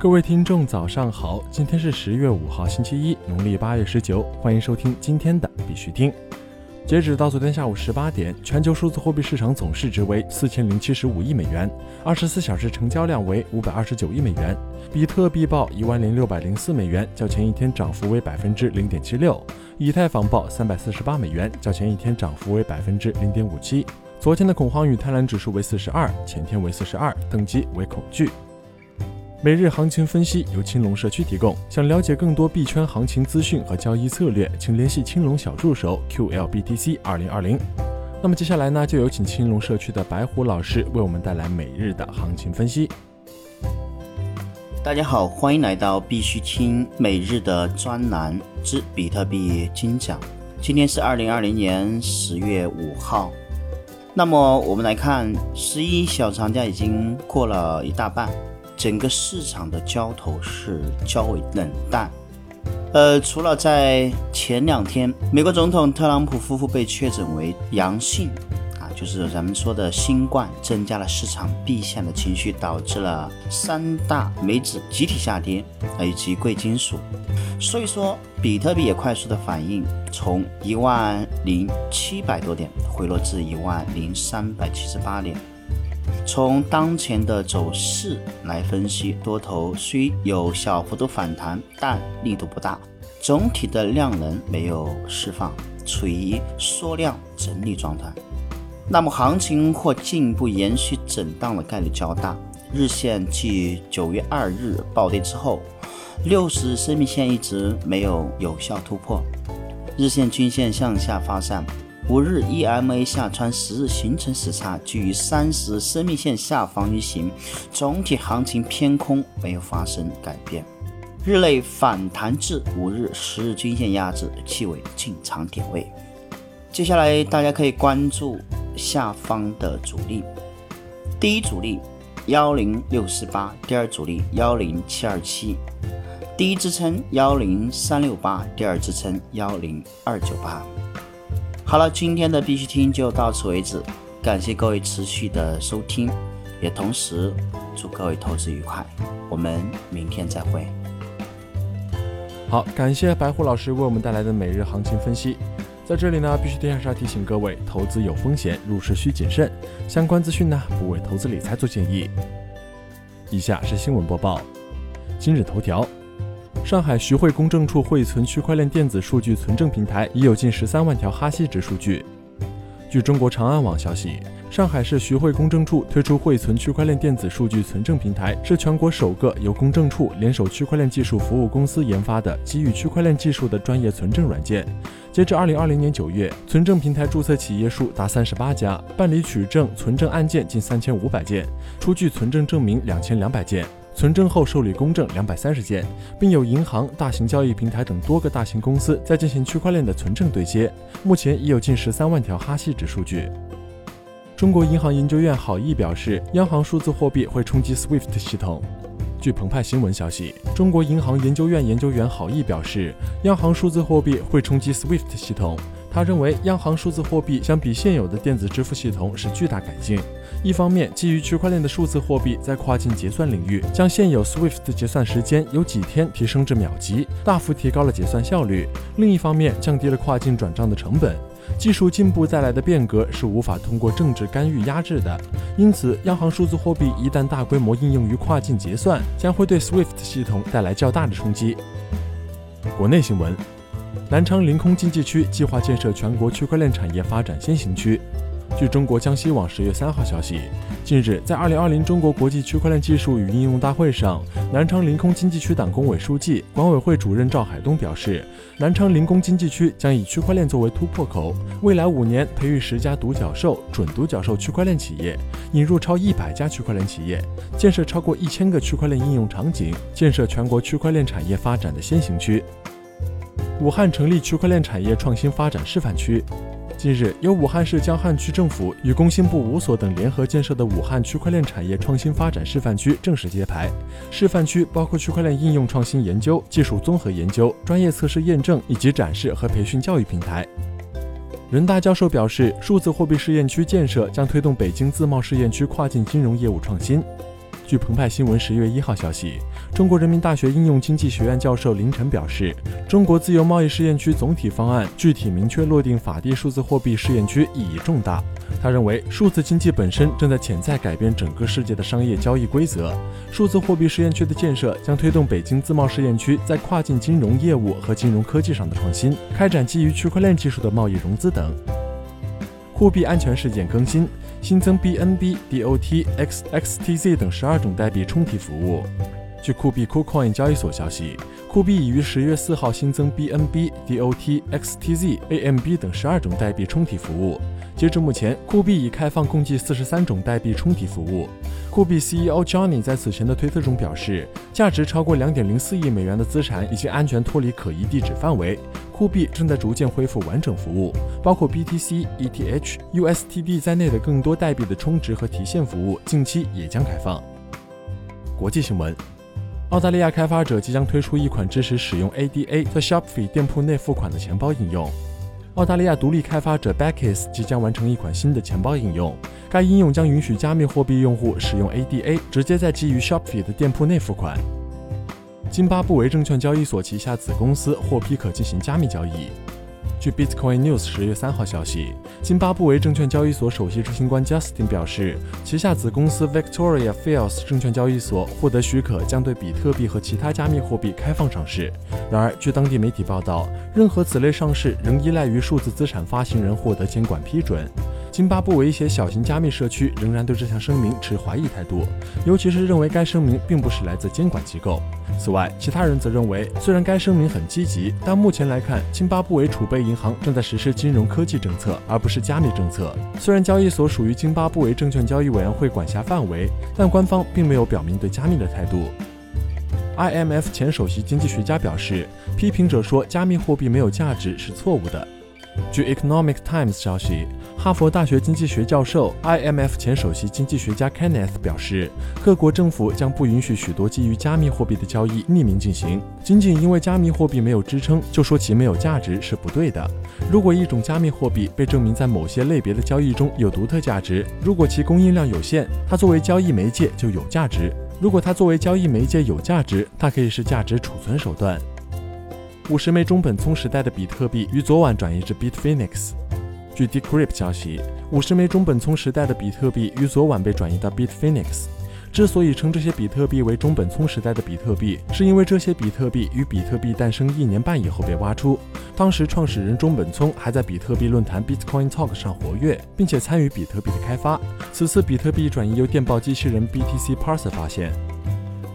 [0.00, 1.44] 各位听众，早上好！
[1.50, 4.22] 今天是十月五号，星期一，农历八月十九。
[4.40, 6.10] 欢迎收听今天的必须听。
[6.86, 11.70] 截止到昨天下午十八点，全球数字货币市场总市值为四千零七十五亿美元，
[12.02, 14.56] 二十四小时成交量为五百二十九亿美元。
[14.90, 19.38] 比特币报一万零六百零四美元，较前一天涨幅为百分之零点七六。
[19.76, 23.84] 以太坊报三百四十八美元，较前一天涨幅为百分之零点五七。
[24.18, 28.30] 昨天的恐慌与贪婪指数为四十二，前天为四十二，等级为恐惧。
[29.42, 31.56] 每日行情分析由青龙社区提供。
[31.70, 37.58] 想了解更多币圈行情资讯和交易策略，请联系青龙小助手 QLBTC 二零二零。
[38.22, 42.86] 那么接下来呢，就有请青龙社区的白虎老师为我们带来每日的行情分析。
[44.84, 50.20] 大家好，欢迎来到必须听每日的专栏之比特币精讲。
[50.60, 53.32] 今天是二零二零年十月五号。
[54.12, 58.28] 那么我们来看，十一小长假已经过了一大半。
[58.80, 62.10] 整个市场的交投是较为冷淡，
[62.94, 68.30] 呃，除了在前两天，美国总统特朗普夫妇被确诊为阳性，
[68.80, 75.62] 啊，就是咱们说的新冠，增加了市场避险的情绪，导致了三大美指集体下跌，
[76.00, 76.96] 以及贵金属，
[77.60, 85.36] 所以说比特币也快速的反应，从一万零七百多点回落至一万零三百七十八点。
[86.32, 92.78] 从当前的走势来分析，多头虽有小幅度反弹，但力度不大，
[93.20, 95.52] 总体的量能没有释放，
[95.84, 98.04] 处于缩量整理状态。
[98.88, 102.36] 那么行情或进一步延续震荡的概率较大。
[102.72, 105.60] 日线继九月二日暴跌之后，
[106.24, 109.20] 六十生命线一直没有有效突破，
[109.98, 111.66] 日线均线向下发散。
[112.10, 117.30] 五日 EMA 下穿十日形成死叉，居于三十生命线下方运行，
[117.70, 120.64] 总体行情偏空，没有发生改变。
[121.24, 125.86] 日内反弹至五日十日均线压制，即为进场点位。
[126.72, 128.36] 接下来大家可以关注
[128.76, 130.24] 下方的阻力，
[131.20, 131.78] 第一阻力
[132.26, 135.54] 幺零六四八，第二阻力幺零七二七，
[136.36, 140.60] 第一支撑幺零三六八，第二支撑幺零二九八。
[141.70, 143.80] 好了，今天的必须听就到此为止，
[144.20, 146.10] 感谢各位持续的收听，
[146.60, 147.32] 也同时
[147.76, 148.84] 祝各位投资愉快，
[149.28, 150.66] 我们明天再会。
[152.48, 155.36] 好，感谢白虎老师为我们带来的每日行情分析。
[155.86, 159.48] 在这里呢，必须天还是要提醒各位，投资有风险，入市需谨慎。
[159.86, 162.10] 相关资讯呢，不为投资理财做建议。
[163.30, 164.40] 以下是新闻播报，
[165.20, 165.86] 今日头条。
[166.64, 172.04] 上海徐汇公证处汇存区块链电子数据存证平台已有近十三万条哈希值数据。
[172.88, 184.64] 据中国长安网消息，上海市徐汇公证处推出汇存区块链电子数据存证平台，是全国首个由公证处联手区块链技术服务公司研发的基于区块链技术的专业存证软件。
[185.12, 191.46] 截至二零二零年九月，存证平台注册企业数达三十八家，办理取证存证案件近三千五百件，
[191.80, 193.64] 出具存证证明两千两百件。
[193.94, 195.84] 存证后受理公证两百三十件，
[196.18, 200.72] 并有银行、大型交易平台等多个大型公司在进行区块链的存证对接。
[201.02, 203.28] 目前已有近十三万条哈希值数据。
[204.36, 208.62] 中国银行研究院好意表示，央行数字货币会冲击 SWIFT 系统。
[209.20, 215.58] 据澎湃新闻消息，中国银行研究院研究员好意表示，央行数字货币会冲击 SWIFT 系统。
[215.92, 219.98] 他认为，央行数字货币相比现有的电子支付系统是巨大改进。
[220.42, 231.16] 一方面，基于区块链的数字货币在跨境结算领域，将现有 SWIFT 结算时间由几天提升至秒级，大幅提高了结算效率；另一方面，降低了跨境转账的成本。
[231.58, 235.20] 技术进步带来的变革是无法通过政治干预压制的。
[235.56, 241.56] 因此，央行数字货币一旦大规模应用于跨境结算，将会对 SWIFT 系统带来较大的冲击。
[242.78, 243.59] 国内新闻。
[244.10, 248.00] 南昌临空经济区计划建设全国区块链产业发展先行区。
[248.58, 250.40] 据中国江西网十月三号消息，
[250.84, 254.20] 近日在二零二零中国国际区块链技术与应用大会上，
[254.52, 258.26] 南昌临空经济区党工委书记、管委会主任赵海东表示，
[258.58, 261.32] 南昌临空经济区将以区块链作为突破口，
[261.62, 265.16] 未来五年培育十家独角兽、准独角兽区块链企业，
[265.52, 267.22] 引入超一百家区块链企业，
[267.56, 272.42] 建设超过一千个区块链应用场景，建设全国区块链产业发展的先行区。
[273.60, 276.24] 武汉成立区块链产业创新发展示范区。
[276.78, 283.70] 近日，由武汉市江汉区政府与工信部五所等联合建设的武汉区块链产业创新发展示范区正式揭牌。
[284.10, 290.46] 示范区包括区块链应用创新研究、技术综合研究、专业测试验证以及展示和培训教育平台。
[291.50, 297.02] 人大教授表示，数字货币试验区建设将推动北京自贸试验区跨境金融业务创新。
[297.70, 299.34] 据澎湃新闻十月一号消息，
[299.72, 302.52] 中国人民大学应用经济学院教授林晨表示，
[302.88, 308.20] 中国自由贸易试验区总体方案具体明确落定法定数字货币试验区意义重大。
[308.60, 312.92] 他认为，数字经济本身正在潜在改变整个世界的商业交易规则。
[313.30, 321.54] 数字货币试验区的建设将推动北京自贸试验区在跨境金融业务和金融科技上的创新，开展基于区块链技术的贸易融资等。
[322.80, 324.08] 酷币安全事件更新，
[324.40, 328.82] 新增 BNB、DOT、X、XTZ 等十二种代币充提服务。
[329.42, 331.14] 据酷币 KuCoin 交易所消息，
[331.46, 337.38] 酷币已于十月四号新增 BNB、DOT、XTZ、AMB 等十二种代币充提服务。
[337.76, 341.28] 截至目前，酷币已开放共计四十三种代币充提服务。
[341.70, 348.58] 酷币 CEO Johnny 在此前的推特中表示，价值超过两点零四亿美元的资产已经安全脱离可疑地址范围。
[348.92, 357.22] 酷币正在逐渐恢复完整服务，包括 BTC、ETH、USTD 在内的更多代币的充值和提现服务，近期也将开放。
[358.36, 358.94] 国际新闻。
[359.70, 364.90] 澳大利亚开发者即将推出一款支持使用 ADA 在 Shopify 店铺内付款的钱包应用。
[365.60, 369.14] 澳大利亚独立开发者 Backis 即将完成一款新的钱包应用，
[369.50, 374.38] 该应用将允许加密货币用户使用 ADA 直接在基于 Shopify 的店铺内付款。
[375.50, 379.28] 津巴布韦证券交易所旗下子公司获批可进行加密交易。
[380.00, 381.92] 据 Bitcoin News 十月三号消息，
[382.22, 391.70] 津巴布韦证券交易所首席执行官 Justin 表示，旗下子公司 Victoria Falls 证券交易所获得许可，将对比特币和其他加密货币开放上市。
[392.10, 397.68] 然而，据当地媒体报道，任何此类上市仍依赖于数字资产发行人获得监管批准。
[398.10, 401.86] 津巴布韦一些小型加密社区仍然对这项声明持怀疑态度，
[402.26, 404.82] 尤其是认为该声明并不是来自监管机构。
[405.18, 412.94] 此外，其他人则认为，虽然该声明很积极，但目前来看，津巴布韦储备银行正在实施金融科技政策，而不是加密政策。
[413.18, 418.84] 虽然交易所属于津巴布韦证券交易委员会管辖范围，但官方并没有表明对加密的态度。
[419.96, 425.06] IMF 前首席经济学家表示，批评者说加密货币没有价值是错误的。
[425.70, 427.26] 据 Economic Times 消息，
[427.62, 431.90] 哈佛大学经济学教授、IMF 前首席经济学家 Kenneth 表示，
[432.24, 436.00] 各国政府将不允许许多基于加密货币的交易匿名进行。
[436.24, 439.86] 仅仅因为加密货币没有支撑，就说其没有价值是不对的。
[440.32, 447.70] 如果一种加密货币被证明在某些类别的交易中有独特价值，如果其供应量有限，它作为交易媒介就有价值；
[448.00, 451.60] 如果它作为交易媒介有价值，它可以是价值储存手段。
[452.70, 456.12] 五十枚中本聪时代的比特币于昨晚转移至 Bitfinex。
[456.80, 457.78] 据 Decrypt 消息，
[458.10, 461.66] 五十枚中本聪时代的比特币于昨晚被转移到 Bitfinex。
[462.10, 468.58] 之所以称这些比特币为中本聪时代的比特币，是因为这些比特币与比特币诞生一年半以后被挖出。
[468.96, 474.40] 当时创始人中本聪还在比特币论坛 Bitcoin Talk 上活跃，并且参与比特币的开发。
[474.72, 477.92] 此次比特币转移由电报机器人 BTC Parser 发现。